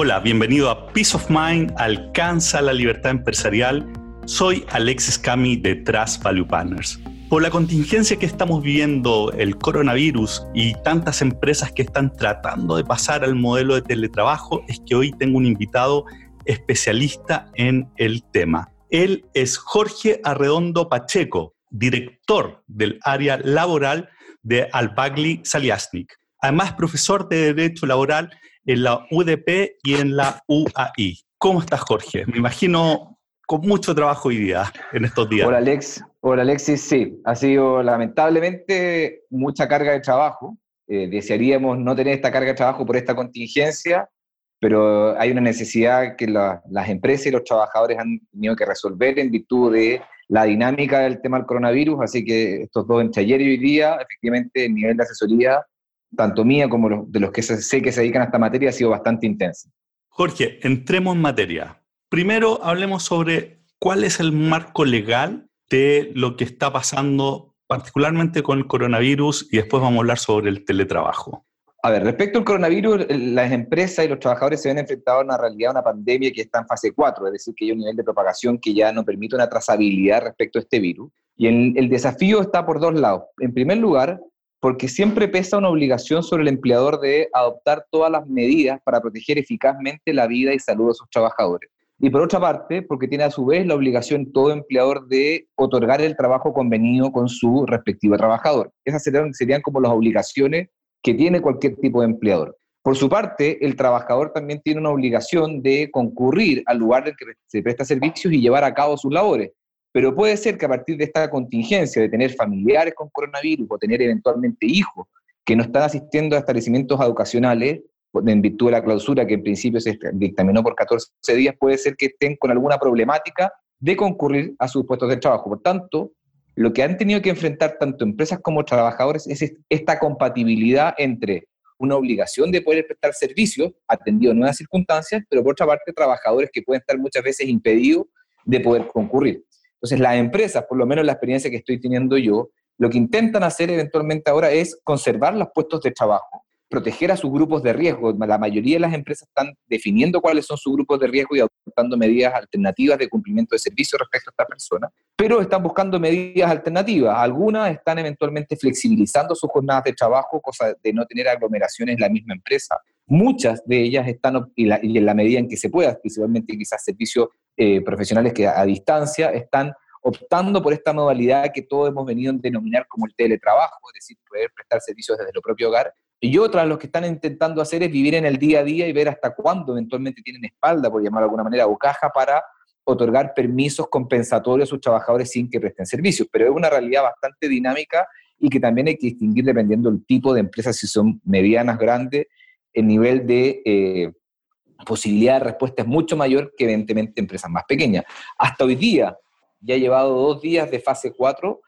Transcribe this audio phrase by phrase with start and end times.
[0.00, 3.84] Hola, bienvenido a Peace of Mind, alcanza la libertad empresarial.
[4.26, 7.00] Soy Alexis Cami de Trust Value Partners.
[7.28, 12.84] Por la contingencia que estamos viviendo, el coronavirus y tantas empresas que están tratando de
[12.84, 16.04] pasar al modelo de teletrabajo, es que hoy tengo un invitado
[16.44, 18.70] especialista en el tema.
[18.90, 24.10] Él es Jorge Arredondo Pacheco, director del área laboral
[24.44, 26.14] de Albagli Saliasnik.
[26.40, 28.30] Además, profesor de Derecho Laboral
[28.68, 31.18] en la UDP y en la UAI.
[31.38, 32.26] ¿Cómo estás, Jorge?
[32.26, 35.48] Me imagino con mucho trabajo hoy día, en estos días.
[35.48, 36.04] Hola, Alex.
[36.20, 36.82] Hola, Alexis.
[36.82, 40.58] Sí, ha sido lamentablemente mucha carga de trabajo.
[40.86, 44.06] Eh, desearíamos no tener esta carga de trabajo por esta contingencia,
[44.60, 49.30] pero hay una necesidad que las empresas y los trabajadores han tenido que resolver en
[49.30, 53.48] virtud de la dinámica del tema del coronavirus, así que estos dos, entre ayer y
[53.48, 55.64] hoy día, efectivamente, el nivel de asesoría
[56.16, 58.90] tanto mía como de los que sé que se dedican a esta materia, ha sido
[58.90, 59.70] bastante intensa.
[60.08, 61.82] Jorge, entremos en materia.
[62.08, 68.58] Primero hablemos sobre cuál es el marco legal de lo que está pasando particularmente con
[68.58, 71.44] el coronavirus y después vamos a hablar sobre el teletrabajo.
[71.82, 75.36] A ver, respecto al coronavirus, las empresas y los trabajadores se ven enfrentados a una
[75.36, 78.02] realidad, una pandemia que está en fase 4, es decir, que hay un nivel de
[78.02, 81.12] propagación que ya no permite una trazabilidad respecto a este virus.
[81.36, 83.22] Y el desafío está por dos lados.
[83.38, 84.20] En primer lugar,
[84.60, 89.38] porque siempre pesa una obligación sobre el empleador de adoptar todas las medidas para proteger
[89.38, 91.70] eficazmente la vida y salud de sus trabajadores.
[92.00, 96.00] Y por otra parte, porque tiene a su vez la obligación todo empleador de otorgar
[96.00, 98.72] el trabajo convenido con su respectivo trabajador.
[98.84, 100.68] Esas serían, como las obligaciones
[101.02, 102.56] que tiene cualquier tipo de empleador.
[102.82, 107.26] Por su parte, el trabajador también tiene una obligación de concurrir al lugar en que
[107.46, 109.50] se presta servicios y llevar a cabo sus labores.
[109.92, 113.78] Pero puede ser que a partir de esta contingencia de tener familiares con coronavirus o
[113.78, 115.06] tener eventualmente hijos
[115.44, 117.80] que no están asistiendo a establecimientos educacionales,
[118.26, 121.96] en virtud de la clausura que en principio se dictaminó por 14 días, puede ser
[121.96, 125.50] que estén con alguna problemática de concurrir a sus puestos de trabajo.
[125.50, 126.12] Por tanto,
[126.54, 131.48] lo que han tenido que enfrentar tanto empresas como trabajadores es esta compatibilidad entre
[131.78, 136.50] una obligación de poder prestar servicios atendido en nuevas circunstancias, pero por otra parte trabajadores
[136.52, 138.06] que pueden estar muchas veces impedidos
[138.44, 139.44] de poder concurrir.
[139.78, 143.42] Entonces, las empresas, por lo menos la experiencia que estoy teniendo yo, lo que intentan
[143.42, 148.12] hacer eventualmente ahora es conservar los puestos de trabajo, proteger a sus grupos de riesgo.
[148.12, 151.96] La mayoría de las empresas están definiendo cuáles son sus grupos de riesgo y adoptando
[151.96, 157.16] medidas alternativas de cumplimiento de servicios respecto a esta persona, pero están buscando medidas alternativas.
[157.18, 162.08] Algunas están eventualmente flexibilizando sus jornadas de trabajo, cosa de no tener aglomeraciones en la
[162.08, 162.76] misma empresa.
[163.06, 167.28] Muchas de ellas están, y, en la medida en que se pueda, principalmente quizás servicios
[167.60, 172.36] eh, profesionales que a, distancia, están optando por esta modalidad que todos hemos venido a
[172.38, 175.92] denominar como el teletrabajo, es decir, poder prestar servicios desde el propio hogar.
[176.20, 178.92] Y otras lo que están intentando hacer es vivir en el día a día y
[178.92, 182.42] ver hasta cuándo eventualmente tienen espalda, por llamarlo de alguna manera, o caja para
[182.84, 186.28] otorgar permisos compensatorios a sus trabajadores sin que presten servicios.
[186.30, 188.06] Pero es una realidad bastante dinámica
[188.38, 192.28] y que también hay que distinguir dependiendo del tipo de empresas, si son medianas, grandes
[192.72, 194.12] el nivel de eh,
[194.84, 198.04] posibilidad de respuesta es mucho mayor que evidentemente empresas más pequeñas.
[198.38, 199.16] Hasta hoy día,
[199.60, 201.60] ya he llevado dos días de fase 4,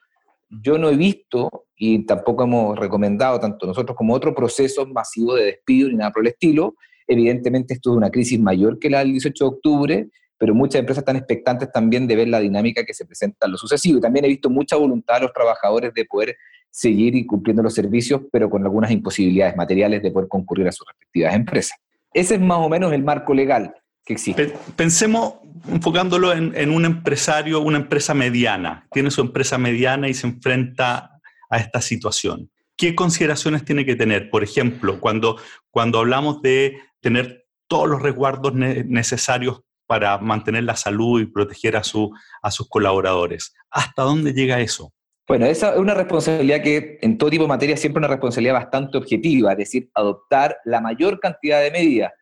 [0.63, 5.45] yo no he visto y tampoco hemos recomendado, tanto nosotros como otros, procesos masivos de
[5.45, 6.75] despido ni nada por el estilo.
[7.07, 11.03] Evidentemente esto es una crisis mayor que la del 18 de octubre, pero muchas empresas
[11.03, 13.99] están expectantes también de ver la dinámica que se presenta en lo sucesivo.
[13.99, 16.37] Y también he visto mucha voluntad de los trabajadores de poder
[16.71, 20.87] seguir y cumpliendo los servicios, pero con algunas imposibilidades materiales de poder concurrir a sus
[20.87, 21.79] respectivas empresas.
[22.13, 24.55] Ese es más o menos el marco legal que existe.
[24.77, 25.35] Pensemos
[25.69, 31.59] enfocándolo en, un empresario, una empresa mediana, tiene su empresa mediana y se enfrenta a
[31.59, 32.51] esta situación.
[32.77, 34.31] ¿Qué consideraciones tiene que tener?
[34.31, 35.37] Por ejemplo, cuando,
[35.71, 41.85] cuando hablamos de tener todos los resguardos necesarios para mantener la salud y proteger a,
[41.85, 42.11] su,
[42.43, 43.55] a sus colaboradores.
[43.71, 44.93] ¿Hasta dónde llega eso?
[45.31, 48.99] Bueno, esa es una responsabilidad que en todo tipo de materia siempre una responsabilidad bastante
[48.99, 52.13] objetiva, es decir, adoptar la mayor cantidad de medidas.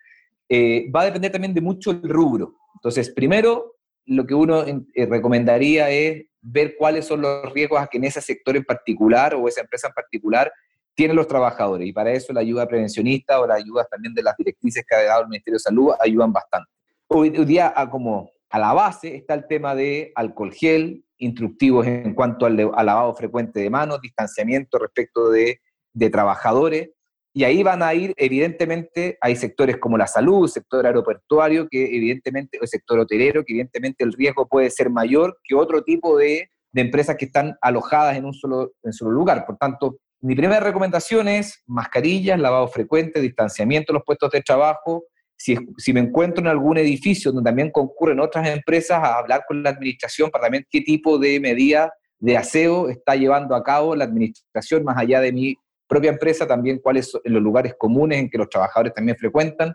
[0.47, 2.57] Eh, va a depender también de mucho el rubro.
[2.75, 7.97] Entonces, primero, lo que uno eh, recomendaría es ver cuáles son los riesgos a que
[7.97, 10.53] en ese sector en particular o esa empresa en particular
[10.95, 11.89] tienen los trabajadores.
[11.89, 15.05] Y para eso la ayuda prevencionista o la ayuda también de las directrices que ha
[15.05, 16.69] dado el Ministerio de Salud ayudan bastante.
[17.07, 22.15] Hoy, día, a, como a la base, está el tema de alcohol gel, instructivos en
[22.15, 25.61] cuanto al, lavado frecuente de manos, distanciamiento respecto de,
[26.13, 26.91] trabajadores,
[27.35, 32.59] y ahí van a ir, evidentemente, hay sectores como la salud, sector aeroportuario, que evidentemente,
[32.61, 37.17] el sector hotelero, que evidentemente el riesgo puede ser mayor que otro tipo de, empresas
[37.17, 39.45] que están alojadas en un solo, en solo lugar.
[39.45, 45.05] Por tanto, mi primera recomendación es mascarillas, lavado frecuente, distanciamiento en los puestos de trabajo,
[45.39, 49.63] si, si, me encuentro en algún edificio donde también concurren otras empresas, a hablar con
[49.63, 54.05] la administración para ver qué tipo de medidas de aseo está llevando a cabo la
[54.05, 55.57] administración, más allá de mi
[55.87, 59.75] propia empresa, también cuáles son los lugares comunes en que los trabajadores también frecuentan.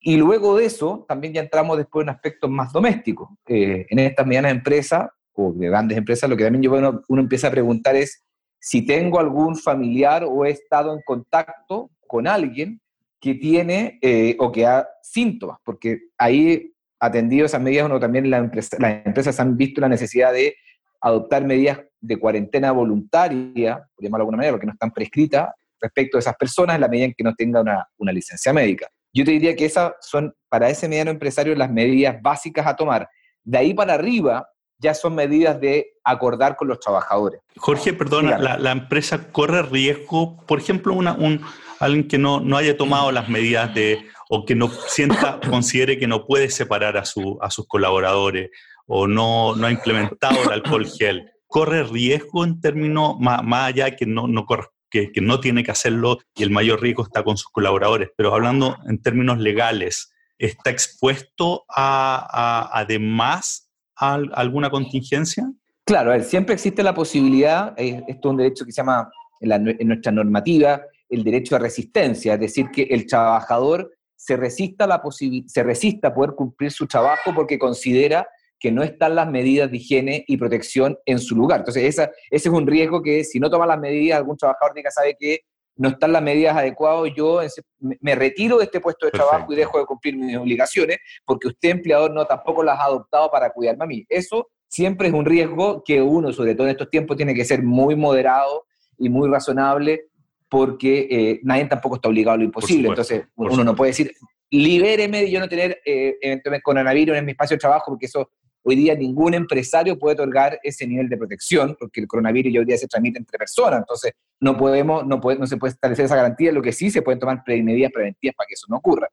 [0.00, 3.28] Y luego de eso, también ya entramos después en aspectos más domésticos.
[3.46, 7.48] Eh, en estas medianas empresas o de grandes empresas, lo que también uno, uno empieza
[7.48, 8.24] a preguntar es
[8.58, 12.80] si tengo algún familiar o he estado en contacto con alguien
[13.22, 18.38] que tiene eh, o que ha síntomas, porque ahí, atendido esas medidas, uno también la
[18.38, 20.56] empresa, las empresas han visto la necesidad de
[21.00, 26.18] adoptar medidas de cuarentena voluntaria, por llamarlo de alguna manera, porque no están prescritas, respecto
[26.18, 28.88] a esas personas en la medida en que no tenga una, una licencia médica.
[29.14, 33.08] Yo te diría que esas son, para ese mediano empresario, las medidas básicas a tomar.
[33.44, 34.48] De ahí para arriba,
[34.78, 37.40] ya son medidas de acordar con los trabajadores.
[37.56, 41.40] Jorge, perdona, la, empresa corre riesgo, por ejemplo, una, un,
[41.82, 46.06] alguien que no, no haya tomado las medidas de, o que no sienta, considere que
[46.06, 48.50] no puede separar a, su, a sus colaboradores,
[48.86, 53.96] o no, no ha implementado el alcohol gel, corre riesgo en términos, más, más allá
[53.96, 54.46] que no, no
[54.90, 58.32] que, que, no tiene que hacerlo y el mayor riesgo está con sus colaboradores, pero
[58.32, 65.50] hablando en términos legales, ¿está expuesto a, a además alguna contingencia?
[65.84, 70.82] Claro, siempre existe la posibilidad, esto es un derecho que se llama en, nuestra normativa
[71.12, 75.02] el derecho a resistencia, es decir, que el trabajador se resista, la
[75.46, 78.26] se resista a poder cumplir su trabajo porque considera
[78.58, 81.60] que no están las medidas de higiene y protección en su lugar.
[81.60, 84.90] Entonces, esa, ese es un riesgo que si no toma las medidas, algún trabajador que
[84.90, 85.40] sabe que
[85.74, 87.40] no están las medidas adecuadas, yo
[87.80, 91.70] me retiro de este puesto de trabajo y dejo de cumplir mis obligaciones porque usted,
[91.70, 94.06] empleador, no tampoco las ha adoptado para cuidarme a mí.
[94.08, 97.62] Eso siempre es un riesgo que uno, sobre todo en estos tiempos, tiene que ser
[97.62, 98.66] muy moderado
[98.98, 100.06] y muy razonable
[100.52, 102.88] porque eh, nadie tampoco está obligado a lo imposible.
[102.88, 104.12] Entonces, uno no puede decir,
[104.50, 106.18] libéreme de yo no tener eh,
[106.62, 108.30] coronavirus en mi espacio de trabajo porque eso
[108.64, 112.66] Hoy día ningún empresario puede otorgar ese nivel de protección, porque el coronavirus ya hoy
[112.66, 116.14] día se transmite entre personas, entonces no, podemos, no, puede, no se puede establecer esa
[116.14, 119.08] garantía, lo que sí se pueden tomar medidas preventivas para que eso no ocurra.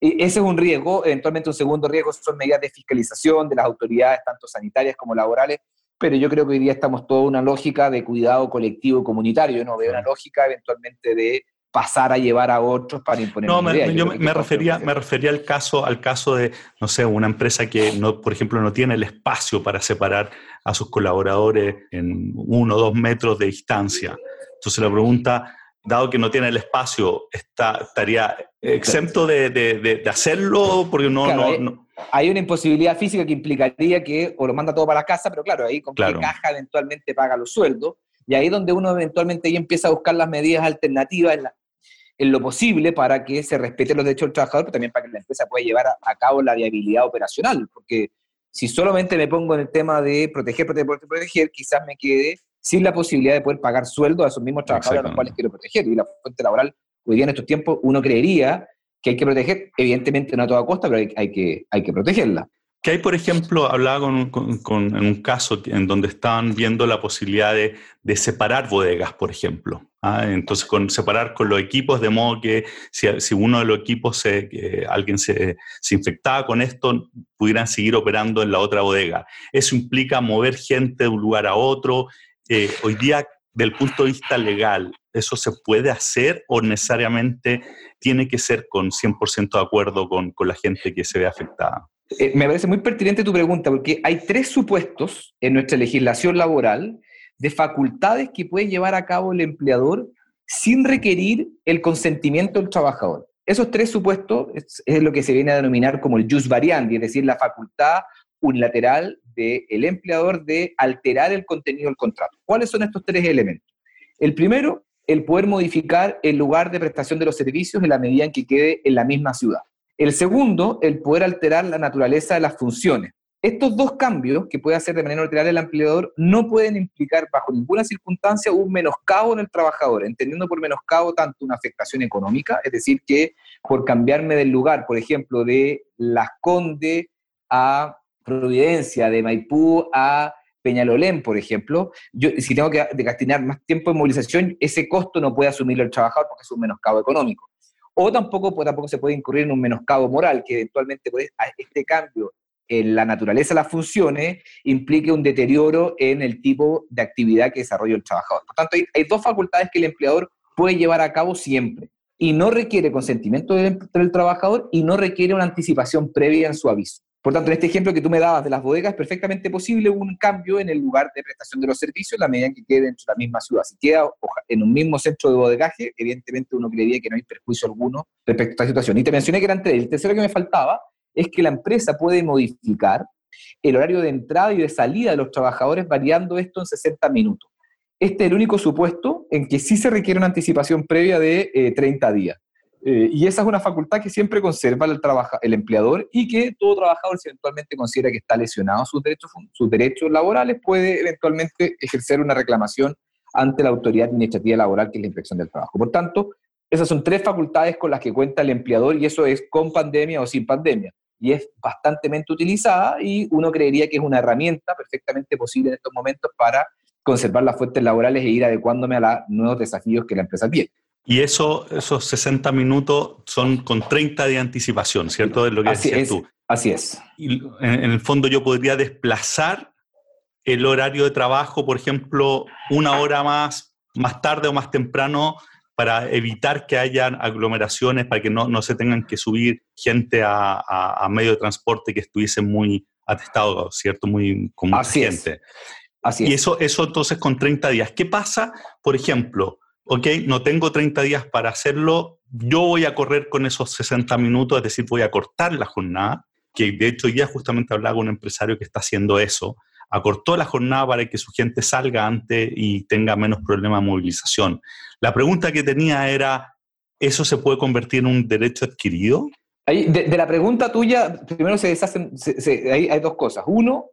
[0.00, 3.66] Y ese es un riesgo, eventualmente un segundo riesgo son medidas de fiscalización de las
[3.66, 5.58] autoridades, tanto sanitarias como laborales,
[6.00, 9.64] pero yo creo que hoy día estamos toda una lógica de cuidado colectivo comunitario, yo
[9.66, 13.48] no veo una lógica eventualmente de pasar a llevar a otros para imponer.
[13.48, 17.26] No, me, yo me refería, me refería al caso, al caso de, no sé, una
[17.26, 20.30] empresa que, no, por ejemplo, no tiene el espacio para separar
[20.64, 24.16] a sus colaboradores en uno o dos metros de distancia.
[24.54, 25.54] Entonces la pregunta,
[25.84, 30.88] dado que no tiene el espacio, está, ¿estaría exento de, de, hacerlo?
[30.90, 35.00] Porque no, no, hay, una imposibilidad física que implicaría que o lo manda todo para
[35.00, 37.94] la casa, pero claro, ahí con qué caja eventualmente paga los sueldos.
[38.26, 41.54] Y ahí donde uno eventualmente ya empieza a buscar las medidas alternativas, en la,
[42.20, 45.12] en lo posible para que se respeten los derechos del trabajador, pero también para que
[45.12, 48.10] la empresa pueda llevar a, cabo la viabilidad operacional, porque
[48.50, 52.84] si solamente me pongo en el tema de proteger, proteger, proteger, quizás me quede sin
[52.84, 55.86] la posibilidad de poder pagar sueldo a esos mismos trabajadores a los cuales quiero proteger.
[55.86, 56.74] Y la fuente laboral,
[57.06, 58.68] hoy día en estos tiempos, uno creería
[59.02, 62.48] que hay que proteger, evidentemente no a toda costa, pero hay, que, hay que protegerla.
[62.82, 64.00] Que hay, por ejemplo, hablaba
[64.30, 64.60] con,
[64.94, 69.82] en un caso en donde estaban viendo la posibilidad de, de separar bodegas, por ejemplo.
[70.00, 70.24] ¿ah?
[70.26, 74.16] Entonces, con, separar con los equipos, de modo que si, si uno de los equipos,
[74.16, 79.26] se, alguien se, se, infectaba con esto, pudieran seguir operando en la otra bodega.
[79.52, 82.08] Eso implica mover gente de un lugar a otro.
[82.48, 87.62] Eh, hoy día, del punto de vista legal, ¿eso se puede hacer o necesariamente
[87.98, 91.88] tiene que ser con 100% de acuerdo con, con la gente que se ve afectada?
[92.18, 96.98] Eh, me parece muy pertinente tu pregunta, porque hay tres supuestos en nuestra legislación laboral
[97.38, 100.08] de facultades que puede llevar a cabo el empleador
[100.46, 103.28] sin requerir el consentimiento del trabajador.
[103.46, 107.00] Esos tres supuestos es, lo que se viene a denominar como el jus variandi, es
[107.00, 108.00] decir, la facultad
[108.40, 112.38] unilateral del empleador de alterar el contenido del contrato.
[112.44, 113.66] ¿Cuáles son estos tres elementos?
[114.18, 118.24] El primero, el poder modificar el lugar de prestación de los servicios en la medida
[118.24, 119.60] en que quede en la misma ciudad.
[119.96, 123.12] El segundo, el poder alterar la naturaleza de las funciones.
[123.42, 127.52] Estos dos cambios que puede hacer de manera unilateral el empleador no pueden implicar bajo
[127.52, 132.70] ninguna circunstancia un menoscabo en el trabajador, entendiendo por menoscabo tanto una afectación económica, es
[132.70, 137.06] decir, que por cambiarme del lugar, por ejemplo, de Las Condes
[137.48, 143.90] a Providencia, de Maipú a Peñalolén, por ejemplo, yo si tengo que destinar más tiempo
[143.90, 147.48] en movilización, ese costo no puede asumirlo el trabajador porque es un menoscabo económico.
[147.94, 151.10] O tampoco, pues, tampoco se puede incurrir en un menoscabo moral, que eventualmente
[151.58, 152.32] este cambio
[152.68, 157.60] en la naturaleza de las funciones implique un deterioro en el tipo de actividad que
[157.60, 158.44] desarrolla el trabajador.
[158.46, 161.90] Por tanto, hay, dos facultades que el empleador puede llevar a cabo siempre.
[162.22, 166.68] y no requiere consentimiento del, del, trabajador y no requiere una anticipación previa en su
[166.68, 167.02] aviso.
[167.22, 169.90] Por tanto, en este ejemplo que tú me dabas de las bodegas, es perfectamente posible
[169.90, 172.64] un cambio en el lugar de prestación de los servicios en la medida en que
[172.64, 173.62] quede dentro de la misma ciudad.
[173.62, 174.08] Si queda
[174.48, 178.62] en un mismo centro de bodegaje, evidentemente uno creería que no hay perjuicio alguno respecto
[178.62, 178.96] a esta situación.
[178.96, 179.74] Y te mencioné que eran tres.
[179.74, 180.80] El tercero que me faltaba
[181.14, 183.04] es que la empresa puede modificar
[183.62, 187.50] el horario de entrada y de salida de los trabajadores variando esto en 60 minutos.
[187.98, 192.08] Este es el único supuesto en que sí se requiere una anticipación previa de 30
[192.08, 192.38] eh, días.
[192.82, 195.00] Eh, y esa es una facultad que siempre conserva el,
[195.42, 199.68] el empleador y que todo trabajador, si eventualmente considera que está lesionado sus derechos, sus
[199.68, 202.94] derechos laborales, puede eventualmente ejercer una reclamación
[203.34, 205.78] ante la autoridad administrativa laboral, que es la inspección del trabajo.
[205.78, 206.30] Por tanto,
[206.70, 210.20] esas son tres facultades con las que cuenta el empleador y eso es con pandemia
[210.20, 215.36] o sin pandemia y es bastante utilizada y uno creería que es una herramienta perfectamente
[215.36, 216.66] posible en estos momentos para
[217.02, 220.70] conservar las fuentes laborales e ir adecuándome a los nuevos desafíos que la empresa tiene.
[221.10, 225.44] Y eso, esos 60 minutos son con 30 de anticipación, ¿cierto?
[225.44, 226.24] Es lo que así decías tú.
[226.46, 227.02] Así es.
[227.18, 229.74] Y en, el fondo yo podría desplazar
[230.44, 235.34] el horario de trabajo, por ejemplo, una hora más, más tarde o más temprano
[235.74, 240.62] para evitar que haya aglomeraciones, para que no, no se tengan que subir gente a,
[240.96, 244.06] a, medio de transporte que estuviese muy atestado, ¿cierto?
[244.06, 245.32] Muy con Así gente.
[245.32, 245.40] Es.
[246.02, 247.90] Así y eso, eso entonces con 30 días.
[247.96, 249.58] ¿Qué pasa, por ejemplo?
[249.92, 254.58] Ok, no tengo 30 días para hacerlo, yo voy a correr con esos 60 minutos,
[254.58, 258.14] es decir, voy a cortar la jornada, que de hecho ya justamente hablaba con un
[258.14, 259.56] empresario que está haciendo eso,
[259.90, 264.60] acortó la jornada para que su gente salga antes y tenga menos problema de movilización.
[265.00, 266.54] La pregunta que tenía era,
[267.00, 269.26] ¿eso se puede convertir en un derecho adquirido?
[269.66, 272.12] de, la pregunta tuya, primero se deshacen,
[272.72, 273.42] hay, dos cosas.
[273.48, 273.86] Uno,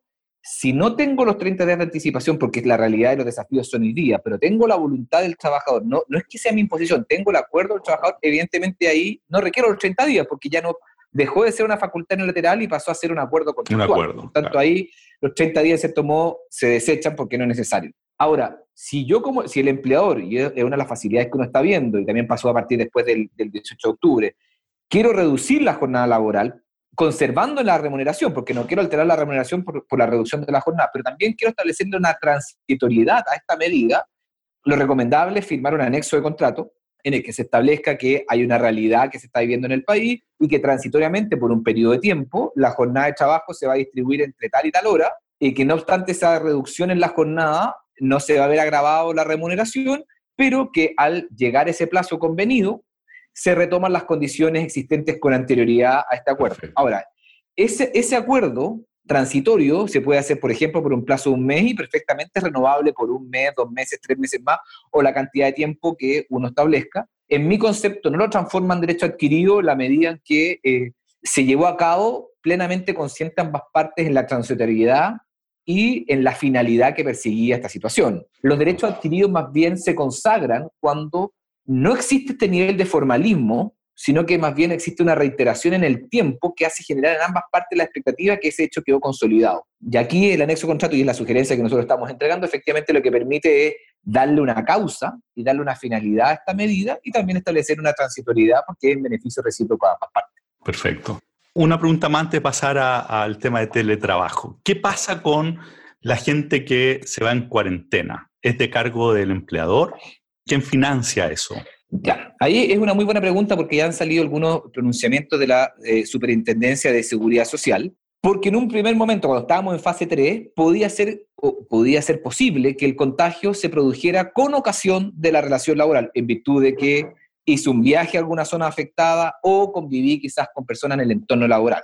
[0.49, 3.83] si no tengo los 30 días de anticipación, porque la realidad de los desafíos son
[3.83, 7.05] el día, pero tengo la voluntad del trabajador, no, no es que sea mi imposición,
[7.07, 10.75] tengo el acuerdo del trabajador, evidentemente ahí no requiero los 30 días, porque ya no
[11.11, 13.89] dejó de ser una facultad unilateral y pasó a ser un acuerdo contractual.
[13.89, 14.21] Un acuerdo.
[14.21, 14.89] Por tanto, ahí
[15.19, 17.91] los 30 días se tomó, se desechan porque no es necesario.
[18.17, 21.45] Ahora, si yo como, si el empleador, y es una de las facilidades que uno
[21.45, 24.35] está viendo, y también pasó a partir después del, 18 de octubre,
[24.87, 26.63] quiero reducir la jornada laboral,
[26.97, 30.61] conservando la remuneración, porque no quiero alterar la remuneración por, por, la reducción de la
[30.61, 34.03] jornada, pero también quiero establecer una transitoriedad a esta medida,
[34.65, 36.73] lo recomendable es firmar un anexo de contrato
[37.03, 39.83] en el que se establezca que hay una realidad que se está viviendo en el
[39.83, 43.73] país y que transitoriamente por un periodo de tiempo la jornada de trabajo se va
[43.73, 47.09] a distribuir entre tal y tal hora y que no obstante esa reducción en la
[47.09, 50.03] jornada no se va a ver agravado la remuneración,
[50.35, 52.83] pero que al llegar ese plazo convenido
[53.37, 56.57] se retoman las condiciones existentes con anterioridad a este acuerdo.
[56.73, 57.05] Ahora,
[57.55, 61.61] ese, ese acuerdo transitorio se puede hacer, por ejemplo, por un plazo de un mes
[61.67, 64.57] y perfectamente renovable por un mes, dos meses, tres meses más,
[64.89, 67.07] o la cantidad de tiempo que uno establezca.
[67.27, 71.45] En mi concepto, no lo transforma en derecho adquirido la medida en que eh, se
[71.45, 75.13] llevó a cabo plenamente consciente ambas partes en la transitoriedad
[75.63, 78.25] y en la finalidad que perseguía esta situación.
[78.41, 81.33] Los derechos adquiridos más bien se consagran cuando
[81.67, 86.07] no existe este nivel de formalismo sino que más bien existe una reiteración en el
[86.07, 89.65] tiempo que hace generar en ambas partes la expectativa que ese hecho quedó consolidado.
[89.81, 93.11] Y aquí el anexo contrato, y la sugerencia que nosotros estamos entregando, efectivamente lo que
[93.11, 97.79] permite es darle una causa y darle una finalidad a esta medida y también establecer
[97.79, 100.43] una transitoriedad porque es en beneficio recíproco a ambas partes.
[100.63, 101.19] Perfecto.
[101.55, 104.59] Una pregunta más antes de pasar al tema de teletrabajo.
[104.63, 105.57] ¿Qué pasa con
[106.01, 108.29] la gente que se va en cuarentena?
[108.43, 109.95] ¿Es de cargo del empleador?
[110.47, 111.55] ¿Quién financia eso?
[111.89, 115.73] Ya, ahí es una muy buena pregunta porque ya han salido algunos pronunciamientos de la
[115.83, 120.49] eh, Superintendencia de Seguridad Social, porque en un primer momento, cuando estábamos en fase 3,
[120.55, 121.27] podía ser,
[121.69, 126.27] podía ser posible que el contagio se produjera con ocasión de la relación laboral, en
[126.27, 127.13] virtud de que
[127.45, 131.47] hizo un viaje a alguna zona afectada o conviví quizás con personas en el entorno
[131.47, 131.83] laboral.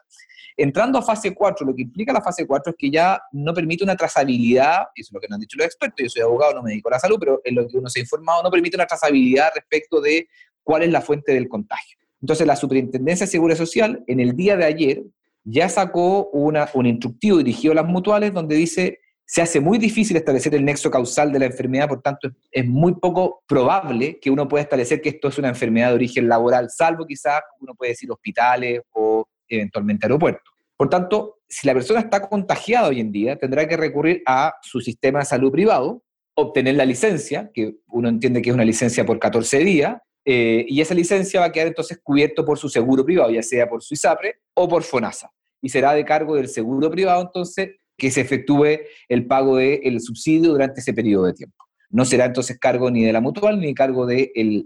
[0.56, 3.84] Entrando a fase 4, lo que implica la fase 4 es que ya no permite
[3.84, 6.64] una trazabilidad, eso es lo que nos han dicho los expertos, yo soy abogado, no
[6.64, 8.78] me dedico a la salud, pero en lo que uno se ha informado, no permite
[8.78, 10.28] una trazabilidad respecto de
[10.64, 11.98] cuál es la fuente del contagio.
[12.22, 15.04] Entonces, la Superintendencia de Seguridad Social, en el día de ayer,
[15.44, 20.18] ya sacó una, un instructivo dirigido a las mutuales donde dice se hace muy difícil
[20.18, 24.48] establecer el nexo causal de la enfermedad, por tanto es muy poco probable que uno
[24.48, 28.12] pueda establecer que esto es una enfermedad de origen laboral, salvo quizás, uno puede decir,
[28.12, 30.52] hospitales o eventualmente aeropuerto.
[30.78, 34.82] Por tanto, si la persona está contagiada hoy en día, tendrá que recurrir a su
[34.82, 36.04] sistema de salud privado,
[36.36, 40.82] obtener la licencia, que uno entiende que es una licencia por 14 días, eh, y
[40.82, 43.94] esa licencia va a quedar entonces cubierto por su seguro privado, ya sea por su
[43.94, 45.30] ISAPRE o por FONASA.
[45.62, 50.52] Y será de cargo del seguro privado entonces que se efectúe el pago del subsidio
[50.52, 51.58] durante ese periodo de tiempo.
[51.90, 54.66] no será entonces cargo ni de la mutual ni cargo del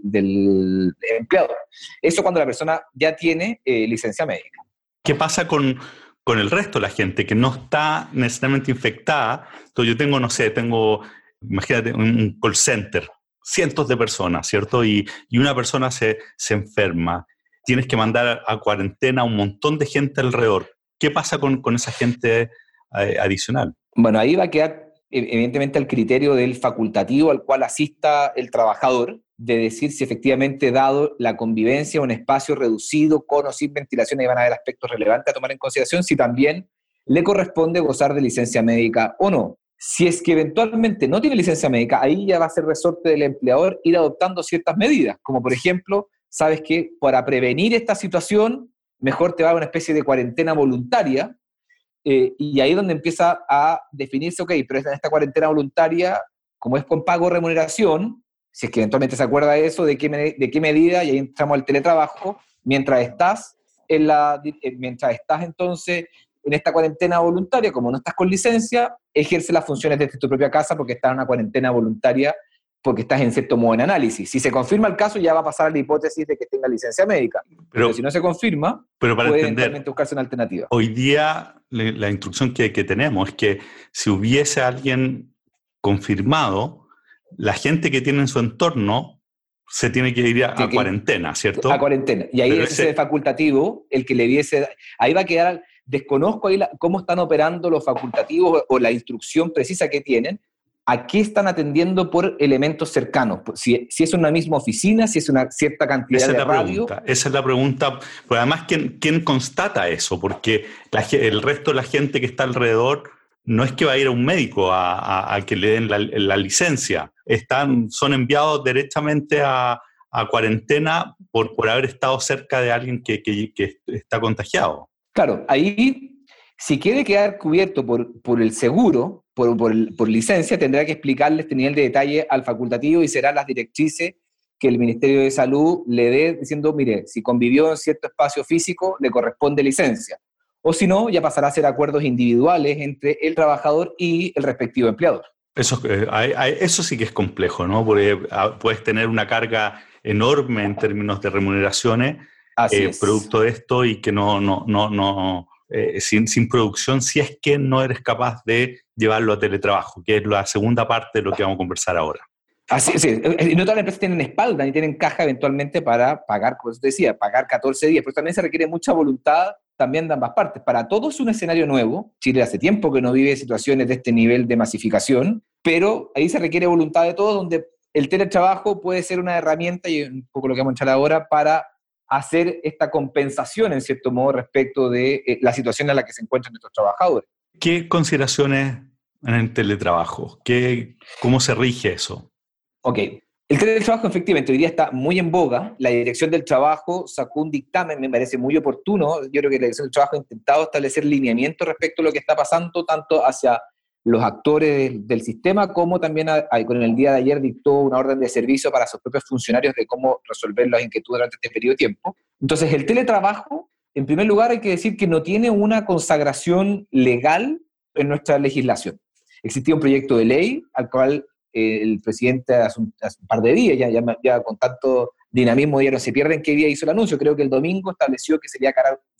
[1.18, 1.56] empleador.
[2.00, 4.62] Eso cuando la persona ya tiene eh, licencia médica.
[5.02, 5.78] ¿Qué pasa con,
[6.24, 9.48] con el resto de la gente que no está necesariamente infectada?
[9.76, 11.02] Yo tengo, no sé, tengo,
[11.40, 13.08] imagínate, un call center,
[13.42, 14.84] cientos de personas, ¿cierto?
[14.84, 17.26] Y, y una persona se, se enferma.
[17.64, 20.70] Tienes que mandar a cuarentena a un montón de gente alrededor.
[20.98, 22.50] ¿Qué pasa con, con esa gente
[22.98, 23.74] eh, adicional?
[23.94, 29.20] Bueno, ahí va a quedar evidentemente el criterio del facultativo al cual asista el trabajador,
[29.38, 34.26] de decir si efectivamente, dado la convivencia, un espacio reducido con o sin ventilación, ahí
[34.26, 36.68] van a haber aspectos relevantes a tomar en consideración, si también
[37.06, 39.58] le corresponde gozar de licencia médica o no.
[39.78, 43.22] Si es que eventualmente no tiene licencia médica, ahí ya va a ser resorte del
[43.22, 49.34] empleador ir adoptando ciertas medidas, como por ejemplo, sabes que para prevenir esta situación, mejor
[49.34, 51.36] te va a una especie de cuarentena voluntaria,
[52.04, 56.20] eh, y ahí es donde empieza a definirse, ok, pero esta cuarentena voluntaria,
[56.58, 60.08] como es con pago remuneración, si es que eventualmente se acuerda de eso, de qué,
[60.08, 63.56] de qué medida, y ahí entramos al teletrabajo, mientras estás,
[63.88, 66.06] en la, eh, mientras estás entonces
[66.44, 70.50] en esta cuarentena voluntaria, como no estás con licencia, ejerce las funciones desde tu propia
[70.50, 72.34] casa porque estás en una cuarentena voluntaria
[72.80, 74.30] porque estás en cierto modo en análisis.
[74.30, 76.68] Si se confirma el caso, ya va a pasar a la hipótesis de que tenga
[76.68, 77.42] licencia médica.
[77.70, 80.68] Pero, si no se confirma, pero para puede entender, buscarse una alternativa.
[80.70, 83.60] Hoy día la instrucción que, que, tenemos es que
[83.92, 85.34] si hubiese alguien
[85.80, 86.87] confirmado,
[87.36, 89.20] la gente que tiene en su entorno
[89.70, 91.70] se tiene que ir a, cuarentena, ¿cierto?
[91.70, 92.26] A cuarentena.
[92.32, 94.68] Y ahí es ese facultativo el que le diese...
[94.98, 99.88] Ahí va a quedar Desconozco ahí cómo están operando los facultativos o la instrucción precisa
[99.88, 100.38] que tienen,
[100.84, 103.40] a qué están atendiendo por elementos cercanos.
[103.54, 106.62] Si, si, es una misma oficina, si es una cierta cantidad esa de es la
[106.62, 107.98] Pregunta, esa es la pregunta.
[108.28, 110.20] Pero además, ¿quién, quién constata eso?
[110.20, 110.66] Porque
[111.12, 113.10] el resto de la gente que está alrededor
[113.48, 117.10] no es que va a ir a un médico a, que le den la, licencia.
[117.24, 119.80] Están, son enviados directamente a,
[120.30, 124.90] cuarentena por, por haber estado cerca de alguien que, que, está contagiado.
[125.14, 126.24] Claro, ahí,
[126.58, 131.54] si quiere quedar cubierto por, por el seguro, por, por, licencia, tendrá que explicarle este
[131.54, 134.14] nivel de detalle al facultativo y serán las directrices
[134.58, 138.96] que el Ministerio de Salud le dé diciendo, mire, si convivió en cierto espacio físico,
[139.00, 140.18] le corresponde licencia.
[140.68, 144.90] O si no, ya pasará a ser acuerdos individuales entre el trabajador y el respectivo
[144.90, 145.24] empleador.
[145.54, 146.06] Eso, eh,
[146.60, 147.86] eso sí que es complejo, ¿no?
[147.86, 152.18] Porque ah, puedes tener una carga enorme en términos de remuneraciones
[152.70, 157.20] eh, producto de esto y que no, no, no, no eh, sin, sin, producción si
[157.20, 161.22] es que no eres capaz de llevarlo a teletrabajo, que es la segunda parte de
[161.22, 162.27] lo que vamos a conversar ahora.
[162.68, 163.20] Así sí.
[163.22, 166.88] Eh, no todas las empresas tienen espalda ni tienen caja eventualmente para pagar, como te
[166.88, 170.62] decía, pagar 14 días, pero también se requiere mucha voluntad también de ambas partes.
[170.62, 172.12] Para todos es un escenario nuevo.
[172.20, 176.38] Chile hace tiempo que no vive situaciones de este nivel de masificación, pero ahí se
[176.38, 180.54] requiere voluntad de todos, donde el teletrabajo puede ser una herramienta, y un poco lo
[180.54, 181.64] que vamos a echar ahora, para
[182.08, 186.22] hacer esta compensación, en cierto modo, respecto de eh, la situación en la que se
[186.22, 187.28] encuentran nuestros trabajadores.
[187.60, 188.78] ¿Qué consideraciones
[189.22, 190.38] en el teletrabajo?
[190.44, 192.32] ¿Qué, ¿Cómo se rige eso?
[192.82, 192.98] Ok,
[193.48, 195.74] el teletrabajo efectivamente hoy día está muy en boga.
[195.78, 199.22] La Dirección del Trabajo sacó un dictamen, me parece muy oportuno.
[199.24, 202.18] Yo creo que la Dirección del Trabajo ha intentado establecer lineamiento respecto a lo que
[202.18, 203.60] está pasando, tanto hacia
[204.04, 206.28] los actores del sistema, como también
[206.66, 209.86] con el día de ayer dictó una orden de servicio para sus propios funcionarios de
[209.86, 212.16] cómo resolver las inquietudes durante este periodo de tiempo.
[212.40, 217.60] Entonces, el teletrabajo, en primer lugar, hay que decir que no tiene una consagración legal
[217.94, 219.00] en nuestra legislación.
[219.42, 222.92] Existía un proyecto de ley al cual el presidente hace un,
[223.26, 226.86] par de días, ya, ya, con tanto dinamismo ya no se pierden qué día hizo
[226.86, 228.72] el anuncio, creo que el domingo estableció que sería,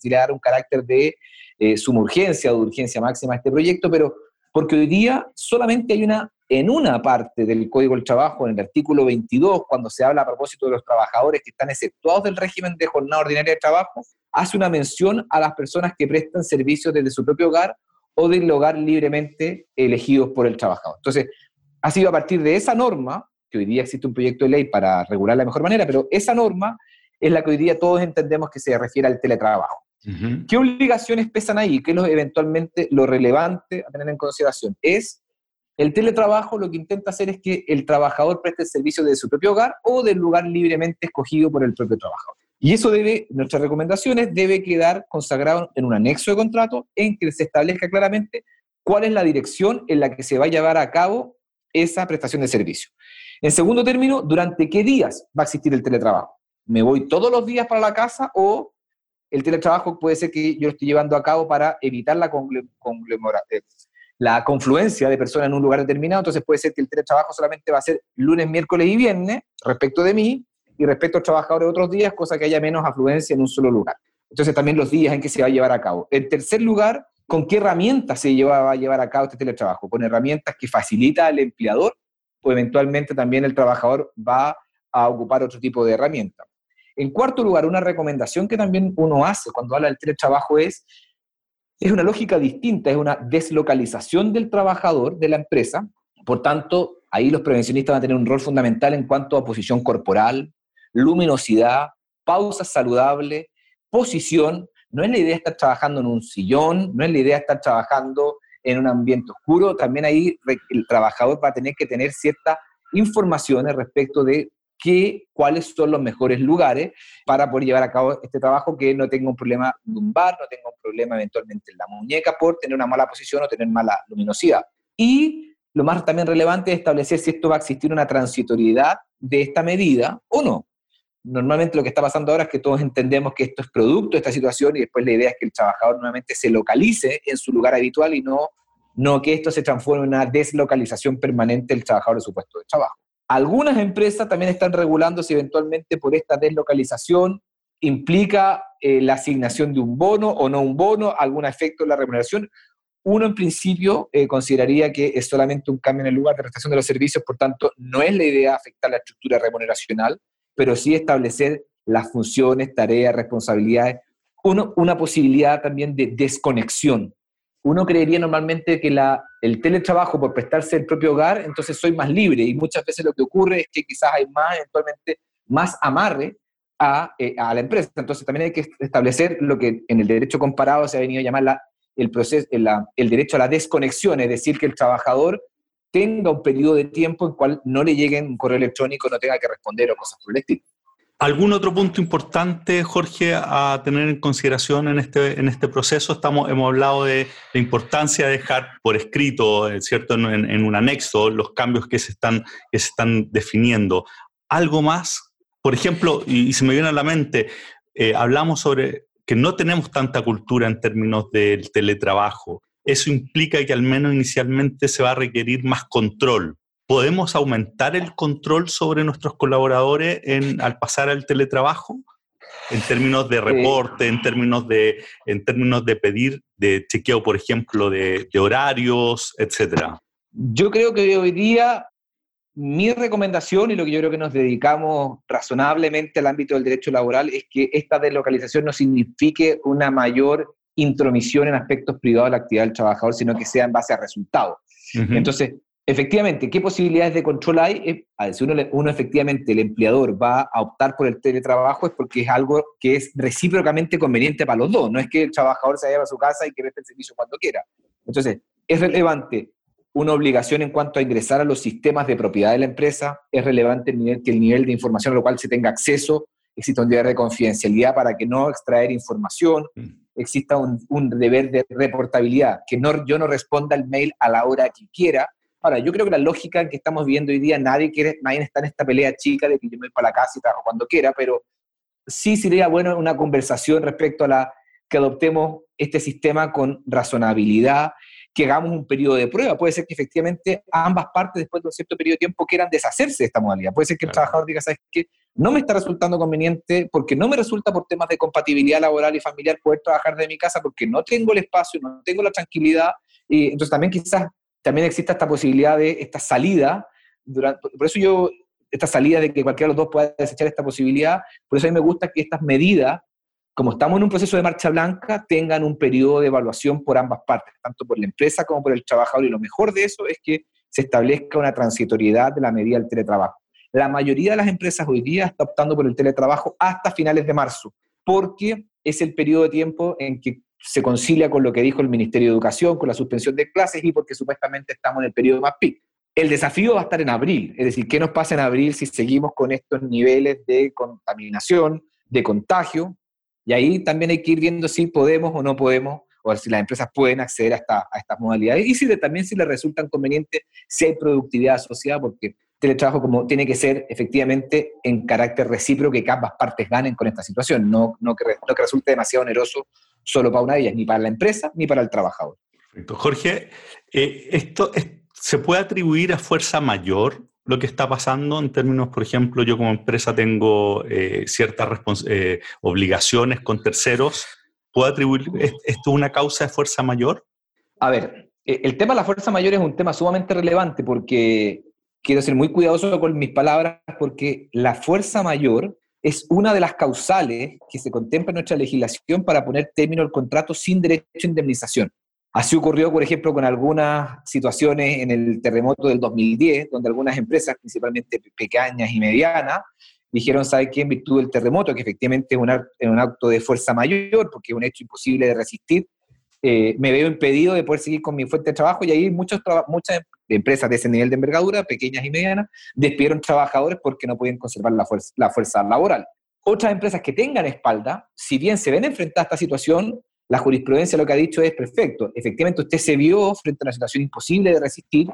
[0.03, 1.15] dar un carácter de
[1.57, 4.15] eh, suma urgencia o de urgencia máxima a este proyecto, pero
[4.51, 8.65] porque hoy día solamente hay una, en una parte del Código del Trabajo, en el
[8.65, 12.75] artículo 22, cuando se habla a propósito de los trabajadores que están exceptuados del régimen
[12.77, 17.11] de jornada ordinaria de trabajo, hace una mención a las personas que prestan servicios desde
[17.11, 17.75] su propio hogar
[18.15, 20.97] o del hogar libremente elegidos por el trabajador.
[20.97, 21.27] Entonces,
[21.81, 24.65] ha sido a partir de esa norma, que hoy día existe un proyecto de ley
[24.65, 26.77] para regular la mejor manera, pero esa norma
[27.19, 29.83] es la que hoy día todos entendemos que se refiere al teletrabajo.
[30.47, 31.83] ¿Qué obligaciones pesan ahí?
[31.83, 34.77] ¿Qué es lo, eventualmente lo relevante a tener en consideración?
[34.81, 35.21] Es
[35.79, 39.29] el teletrabajo lo que intenta hacer es que el trabajador preste el servicio de su
[39.29, 42.35] propio hogar o del lugar libremente escogido por el propio trabajador.
[42.59, 47.31] Y eso debe, nuestras recomendaciones, debe quedar consagrado en un anexo de contrato en que
[47.31, 48.43] se establezca claramente
[48.83, 51.37] cuál es la dirección en la que se va a llevar a cabo
[51.73, 52.89] esa prestación de servicio.
[53.41, 56.35] En segundo término, ¿durante qué días va a existir el teletrabajo?
[56.65, 58.73] ¿Me voy todos los días para la casa o
[59.31, 62.31] el teletrabajo puede ser que yo lo estoy llevando a cabo para evitar la
[64.17, 67.71] la confluencia de personas en un lugar determinado, entonces puede ser que el teletrabajo solamente
[67.71, 70.45] va a ser lunes, miércoles y viernes respecto de mí
[70.77, 73.71] y respecto a trabajadores de otros días, cosa que haya menos afluencia en un solo
[73.71, 73.95] lugar.
[74.29, 76.07] Entonces también los días en que se va a llevar a cabo.
[76.11, 79.87] En tercer lugar, ¿con qué herramientas se va a llevar a cabo este teletrabajo?
[79.87, 81.95] Con herramientas que facilita al empleador
[82.41, 84.57] o eventualmente también el trabajador va
[84.91, 86.43] a ocupar otro tipo de herramienta.
[86.95, 90.85] En cuarto lugar, una recomendación que también uno hace cuando habla del teletrabajo es,
[91.79, 95.87] es una lógica distinta, es una deslocalización del trabajador de la empresa.
[96.25, 99.81] Por tanto, ahí los prevencionistas van a tener un rol fundamental en cuanto a posición
[99.81, 100.51] corporal,
[100.91, 101.89] luminosidad,
[102.25, 103.49] pausa saludable,
[103.89, 104.67] posición.
[104.91, 108.37] No es la idea estar trabajando en un sillón, no es la idea estar trabajando
[108.63, 109.75] en un ambiente oscuro.
[109.75, 110.37] También ahí
[110.69, 112.57] el trabajador va a tener que tener ciertas
[112.93, 116.91] informaciones respecto de qué, cuáles son los mejores lugares
[117.25, 120.69] para poder llevar a cabo este trabajo, que no tenga un problema lumbar, no tenga
[120.73, 124.63] un problema eventualmente en la muñeca por tener una mala posición o tener mala luminosidad.
[124.97, 129.41] Y lo más también relevante es establecer si esto va a existir una transitoriedad de
[129.41, 130.65] esta medida o no.
[131.23, 134.17] Normalmente lo que está pasando ahora es que todos entendemos que esto es producto de
[134.17, 137.51] esta situación y después la idea es que el trabajador nuevamente se localice en su
[137.51, 138.49] lugar habitual y no,
[138.95, 142.65] no que esto se transforme en una deslocalización permanente del trabajador de su puesto de
[142.65, 142.95] trabajo.
[143.27, 147.41] Algunas empresas también están regulando si eventualmente por esta deslocalización
[147.81, 151.95] implica eh, la asignación de un bono o no un bono, algún efecto en la
[151.95, 152.49] remuneración.
[153.03, 156.71] Uno en principio eh, consideraría que es solamente un cambio en el lugar de prestación
[156.71, 160.19] de los servicios, por tanto no es la idea afectar la estructura remuneracional,
[160.59, 164.01] pero sí establecer las funciones, tareas, responsabilidades,
[164.43, 167.13] uno, una posibilidad también de desconexión
[167.63, 172.09] uno creería normalmente que la, el teletrabajo por prestarse el propio hogar, entonces soy más
[172.09, 176.37] libre y muchas veces lo que ocurre es que quizás hay más, eventualmente, más amarre
[176.79, 177.91] a, eh, a la empresa.
[177.95, 181.23] Entonces también hay que establecer lo que en el derecho comparado se ha venido a
[181.23, 181.61] llamar la,
[181.97, 185.43] el, proceso, el derecho a la desconexión, es decir, que el trabajador
[185.91, 189.19] tenga un periodo de tiempo en el cual no le llegue un correo electrónico, no
[189.19, 190.61] tenga que responder o cosas por el estilo.
[191.21, 196.13] ¿Algún otro punto importante, Jorge, a tener en consideración en este, en este proceso?
[196.13, 200.13] Estamos, hemos hablado de la importancia de dejar por escrito, eh, ¿cierto?
[200.13, 204.05] En, un anexo, los cambios que se están, que se están definiendo.
[204.47, 205.33] ¿Algo más?
[205.61, 207.49] Por ejemplo, y, se me viene a la mente,
[207.95, 212.63] eh, hablamos sobre que no tenemos tanta cultura en términos del teletrabajo.
[212.89, 216.57] Eso implica que al menos inicialmente se va a requerir más control
[216.89, 221.99] ¿podemos aumentar el control sobre nuestros colaboradores en, al pasar al teletrabajo?
[222.71, 227.91] En términos de reporte, en, términos de, en términos de pedir, de chequeo, por ejemplo,
[227.91, 229.99] de, horarios, etcétera.
[230.31, 231.85] Yo creo que hoy día
[232.55, 236.89] mi recomendación y lo que yo creo que nos dedicamos razonablemente al ámbito del derecho
[236.89, 242.37] laboral es que esta deslocalización no signifique una mayor intromisión en aspectos privados de la
[242.37, 244.57] actividad del trabajador, sino que sea en base a resultados.
[244.93, 245.53] Entonces,
[245.89, 248.05] Efectivamente, ¿qué posibilidades de control hay?
[248.31, 252.29] si uno, uno, efectivamente, el empleador va a optar por el teletrabajo es porque es
[252.29, 254.91] algo que es recíprocamente conveniente para los dos.
[254.91, 257.15] No es que el trabajador se vaya a su casa y que preste el servicio
[257.15, 257.63] cuando quiera.
[258.05, 258.37] Entonces,
[258.67, 259.49] es relevante
[259.93, 263.43] una obligación en cuanto a ingresar a los sistemas de propiedad de la empresa, es
[263.43, 266.83] relevante el nivel, que el nivel de información a lo cual se tenga acceso, exista
[266.83, 269.87] un deber de confidencialidad para que no extraer información, mm.
[270.21, 274.69] Exista un, deber de reportabilidad, que no, yo no responda el mail a la hora
[274.69, 275.29] que quiera,
[275.61, 278.61] Ahora, yo creo que la lógica que estamos viendo hoy día, nadie quiere, nadie está
[278.61, 280.87] en esta pelea chica de que yo me voy para la casa y trabajo cuando
[280.87, 281.43] quiera, pero
[282.07, 284.53] sí sería bueno una conversación respecto a la
[284.89, 287.91] que adoptemos este sistema con razonabilidad,
[288.33, 289.57] que hagamos un periodo de prueba.
[289.57, 293.23] Puede ser que efectivamente ambas partes, después de un cierto periodo de tiempo, quieran deshacerse
[293.23, 293.73] de esta modalidad.
[293.73, 295.05] Puede ser que el trabajador diga, ¿sabes qué?
[295.35, 299.19] No me está resultando conveniente porque no me resulta por temas de compatibilidad laboral y
[299.19, 302.91] familiar poder trabajar de mi casa porque no tengo el espacio, no tengo la tranquilidad.
[303.27, 304.27] Y entonces también quizás
[304.61, 306.87] también existe esta posibilidad de esta salida,
[307.23, 308.29] durante, por eso yo,
[308.71, 311.71] esta salida de que cualquiera de los dos pueda desechar esta posibilidad, por eso a
[311.71, 312.99] mí me gusta que estas medidas,
[313.59, 317.19] como estamos en un proceso de marcha blanca, tengan un periodo de evaluación por ambas
[317.27, 320.17] partes, tanto por la empresa como por el trabajador, y lo mejor de eso es
[320.23, 323.35] que se establezca una transitoriedad de la medida del teletrabajo.
[323.73, 327.33] La mayoría de las empresas hoy día está optando por el teletrabajo hasta finales de
[327.33, 327.73] marzo,
[328.05, 331.89] porque es el periodo de tiempo en que se concilia con lo que dijo el
[331.89, 335.41] Ministerio de Educación, con la suspensión de clases y porque supuestamente estamos en el periodo
[335.41, 335.85] más pico.
[336.15, 338.85] El desafío va a estar en abril, es decir, ¿qué nos pasa en abril si
[338.85, 342.95] seguimos con estos niveles de contaminación, de contagio?
[343.49, 346.59] Y ahí también hay que ir viendo si podemos o no podemos, o si las
[346.59, 350.85] empresas pueden acceder a, a estas modalidades y si también si les resultan convenientes, si
[350.85, 356.33] hay productividad asociada, porque teletrabajo como tiene que ser efectivamente en carácter recíproco, que ambas
[356.37, 359.65] partes ganen con esta situación, no, no, que, no que resulte demasiado oneroso
[360.03, 362.37] solo para una de ellas, ni para la empresa ni para el trabajador.
[362.87, 363.49] Jorge,
[363.91, 364.69] eh, ¿esto
[365.11, 369.57] se puede atribuir a fuerza mayor lo que está pasando en términos, por ejemplo, yo
[369.57, 374.23] como empresa tengo eh, ciertas eh, obligaciones con terceros?
[374.71, 375.23] ¿Puedo atribuir
[375.65, 377.25] esto una causa de fuerza mayor?
[377.79, 381.63] A ver, el tema de la fuerza mayor es un tema sumamente relevante porque
[382.03, 386.75] quiero ser muy cuidadoso con mis palabras porque la fuerza mayor es una de las
[386.75, 391.27] causales que se contempla en nuestra legislación para poner término al contrato sin derecho a
[391.27, 391.91] indemnización.
[392.31, 397.55] Así ocurrió, por ejemplo, con algunas situaciones en el terremoto del 2010, donde algunas empresas,
[397.59, 399.61] principalmente pequeñas y medianas,
[400.11, 400.81] dijeron, ¿sabe qué?
[400.81, 404.63] En virtud del terremoto, que efectivamente es un, acto de fuerza mayor, porque es un
[404.63, 405.87] hecho imposible de resistir,
[406.41, 409.41] eh, me veo impedido de poder seguir con mi fuente de trabajo y ahí muchas
[410.29, 414.71] empresas de ese nivel de envergadura, pequeñas y medianas, despidieron trabajadores porque no podían conservar
[414.71, 416.05] la fuerza, la fuerza laboral.
[416.45, 420.97] Otras empresas que tengan espalda, si bien se ven enfrentadas a esta situación, la jurisprudencia
[420.97, 422.11] lo que ha dicho es perfecto.
[422.13, 425.07] Efectivamente, usted se vio frente a una situación imposible de resistir,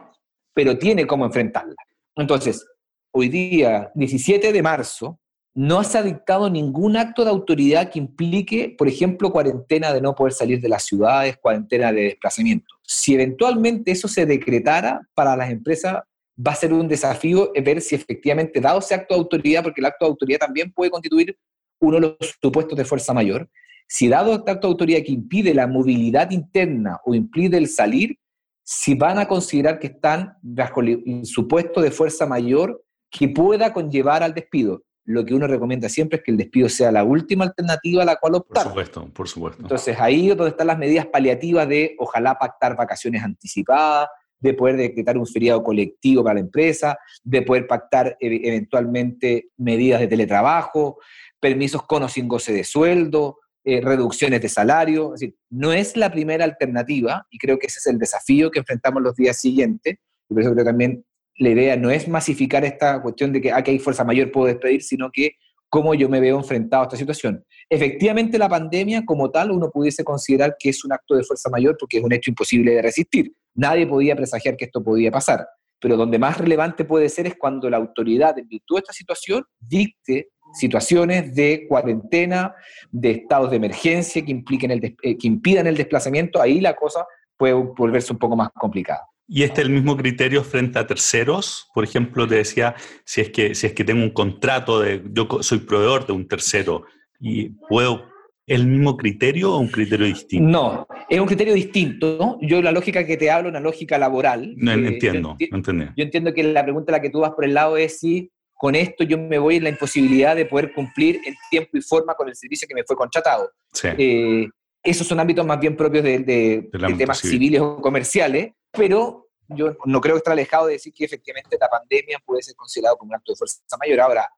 [0.54, 1.76] pero tiene cómo enfrentarla.
[2.16, 2.66] Entonces,
[3.12, 5.20] hoy día, 17 de marzo,
[5.54, 10.14] no se ha dictado ningún acto de autoridad que implique, por ejemplo, cuarentena de no
[10.14, 12.76] poder salir de las ciudades, cuarentena de desplazamiento.
[12.84, 16.04] Si eventualmente eso se decretara para las empresas,
[16.46, 19.86] va a ser un desafío ver si efectivamente, dado ese acto de autoridad, porque el
[19.86, 21.38] acto de autoridad también puede constituir
[21.80, 23.50] uno de los supuestos de fuerza mayor,
[23.88, 28.18] si dado de autoridad que impide la movilidad interna o impide el salir,
[28.64, 34.24] si van a considerar que están bajo el supuesto de fuerza mayor que pueda conllevar
[34.24, 34.84] al despido.
[35.06, 38.16] Lo que uno recomienda siempre es que el despido sea la última alternativa a la
[38.16, 38.64] cual optar.
[38.64, 39.62] Por supuesto, por supuesto.
[39.62, 44.78] Entonces ahí es donde están las medidas paliativas de ojalá pactar vacaciones anticipadas, de poder
[44.78, 50.98] decretar un feriado colectivo para la empresa, de poder pactar eventualmente medidas de teletrabajo,
[51.40, 55.16] permisos con o sin goce de sueldo, eh, reducciones de salario.
[55.50, 59.16] No es la primera alternativa y creo que ese es el desafío que enfrentamos los
[59.16, 59.96] días siguientes.
[60.30, 61.04] Y por eso creo que también
[61.38, 64.84] la idea no es masificar esta cuestión de que aquí hay fuerza mayor, puedo despedir,
[64.84, 65.32] sino que
[65.68, 67.44] cómo yo me veo enfrentado a esta situación.
[67.70, 71.76] Efectivamente, la pandemia como tal uno pudiese considerar que es un acto de fuerza mayor
[71.80, 73.34] porque es un hecho imposible de resistir.
[73.56, 75.48] Nadie podía presagiar que esto podía pasar.
[75.86, 79.46] Pero donde más relevante puede ser es cuando la autoridad, en virtud de esta situación,
[79.60, 82.56] dicte situaciones de cuarentena,
[82.90, 87.06] de estados de emergencia que, impliquen el eh, que impidan el desplazamiento, ahí la cosa
[87.38, 89.02] puede volverse un poco más complicada.
[89.28, 91.70] ¿Y este es el mismo criterio frente a terceros?
[91.72, 92.74] Por ejemplo, te decía,
[93.06, 96.28] si es que, si es que tengo un contrato, de, yo soy proveedor de un
[96.28, 96.86] tercero
[97.20, 98.08] y puedo
[98.48, 100.48] el mismo criterio o un criterio distinto?
[100.48, 102.38] No, es un criterio distinto.
[102.42, 104.54] Yo la lógica que te hablo, una lógica laboral.
[104.58, 107.46] No, entiendo, yo, no Yo entiendo que la pregunta a la que tú vas por
[107.46, 111.20] el lado es si con esto yo me voy en la imposibilidad de poder cumplir
[111.26, 113.52] en tiempo y forma con el servicio que me fue contratado.
[113.84, 114.48] Eh,
[114.82, 120.16] esos son ámbitos más bien propios de, temas civiles o comerciales, pero yo no creo
[120.16, 123.34] que esté alejado de decir que efectivamente la pandemia puede ser considerado como un acto
[123.34, 124.00] de fuerza mayor.
[124.00, 124.30] Ahora,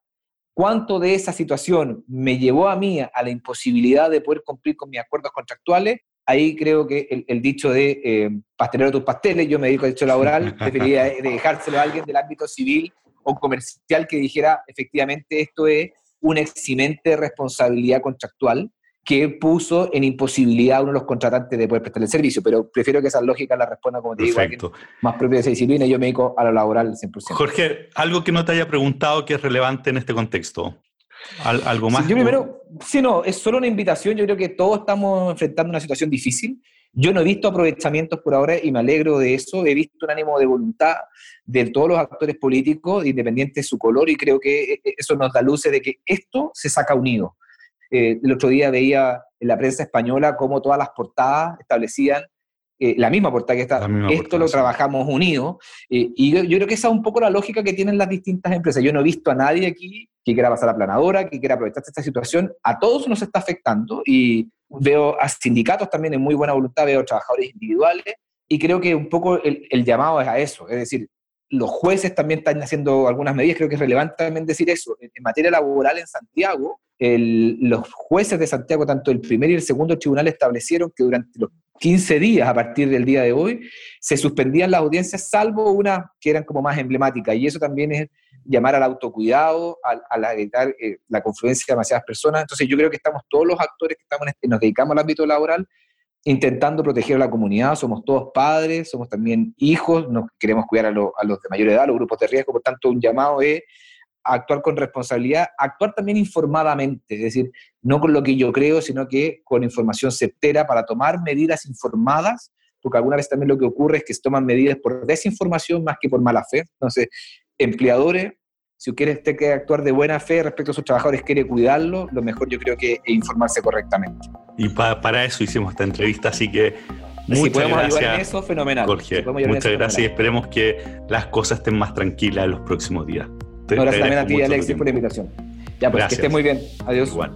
[0.58, 4.90] ¿cuánto de esa situación me llevó a mí a la imposibilidad de poder cumplir con
[4.90, 6.00] mis acuerdos contractuales?
[6.26, 10.08] Ahí creo que el, dicho de eh, pastelero tus pasteles, yo me dedico al derecho
[10.08, 12.92] laboral, preferiría dejárselo a alguien del ámbito civil
[13.22, 15.92] o comercial que dijera efectivamente esto es
[16.22, 18.72] un eximente responsabilidad contractual
[19.08, 22.70] que puso en imposibilidad a uno de los contratantes de poder prestar el servicio, pero
[22.70, 24.38] prefiero que esa lógica la responda, como te digo,
[25.02, 27.32] más propia de esa disciplina y yo me dedico a lo laboral 100%.
[27.32, 30.76] Jorge, algo que no te haya preguntado que es relevante en este contexto.
[31.46, 32.06] ¿Algo más?
[32.06, 34.18] yo primero, sí, no, es solo una invitación.
[34.18, 36.62] Yo creo que todos estamos enfrentando una situación difícil.
[36.92, 39.66] Yo no he visto aprovechamientos por ahora y me alegro de eso.
[39.66, 40.96] He visto un ánimo de voluntad
[41.46, 45.16] de todos los actores políticos, independiente de su color, y creo que e, e, eso
[45.16, 47.38] nos da luces de que esto se saca unido.
[47.92, 52.24] Eh, el otro día veía en la prensa española cómo todas las portadas establecían
[52.80, 55.56] eh, la misma portada que está, esto lo trabajamos unidos,
[55.90, 58.08] eh, y yo, yo, creo que esa es un poco la lógica que tienen las
[58.08, 58.84] distintas empresas.
[58.84, 61.90] Yo no he visto a nadie aquí que quiera pasar la planadora, que quiera aprovecharse
[61.90, 66.54] esta situación, a todos nos está afectando, y veo a sindicatos también en muy buena
[66.54, 68.14] voluntad, veo trabajadores individuales,
[68.48, 71.10] y creo que un poco el, el llamado es a eso, es decir,
[71.50, 74.98] los jueces también están haciendo algunas medidas, creo que es relevante también decir eso.
[75.00, 79.98] En, materia laboral en Santiago, los jueces de Santiago, tanto el primer y el segundo
[79.98, 84.72] tribunal, establecieron que durante los 15 días a partir del día de hoy se suspendían
[84.72, 87.36] las audiencias, salvo una que eran como más emblemáticas.
[87.36, 88.08] Y eso también es
[88.44, 92.42] llamar al autocuidado, a, la, evitar eh, la confluencia de demasiadas personas.
[92.42, 95.26] Entonces yo creo que estamos todos los actores que estamos este, nos dedicamos al ámbito
[95.26, 95.68] laboral
[96.28, 100.90] intentando proteger a la comunidad, somos todos padres, somos también hijos, nos queremos cuidar a,
[100.90, 103.62] a los de mayor edad, los grupos de riesgo, por tanto un llamado es
[104.24, 109.08] actuar con responsabilidad, actuar también informadamente, es decir, no con lo que yo creo, sino
[109.08, 113.98] que con información certera para tomar medidas informadas porque alguna vez también lo que ocurre
[113.98, 116.60] es que se toman medidas por desinformación más que por mala fe.
[116.74, 117.08] Entonces,
[117.58, 118.34] empleadores,
[118.78, 122.22] si quiere usted que actuar de buena fe respecto a sus trabajadores, quiere cuidarlo, lo
[122.22, 124.30] mejor yo creo que es informarse correctamente.
[124.58, 126.76] Y para eso hicimos esta entrevista, así que
[127.28, 128.86] Muchas podemos gracias, ayudar en eso, fenomenal.
[128.86, 130.78] Jorge, muchas gracias y esperemos que
[131.10, 133.28] las cosas estén más tranquilas en los próximos días.
[133.68, 135.30] gracias también a ti, Alexis, por la invitación.
[135.80, 136.62] Ya, pues que esté muy bien.
[136.86, 137.10] Adiós.
[137.10, 137.34] Igual.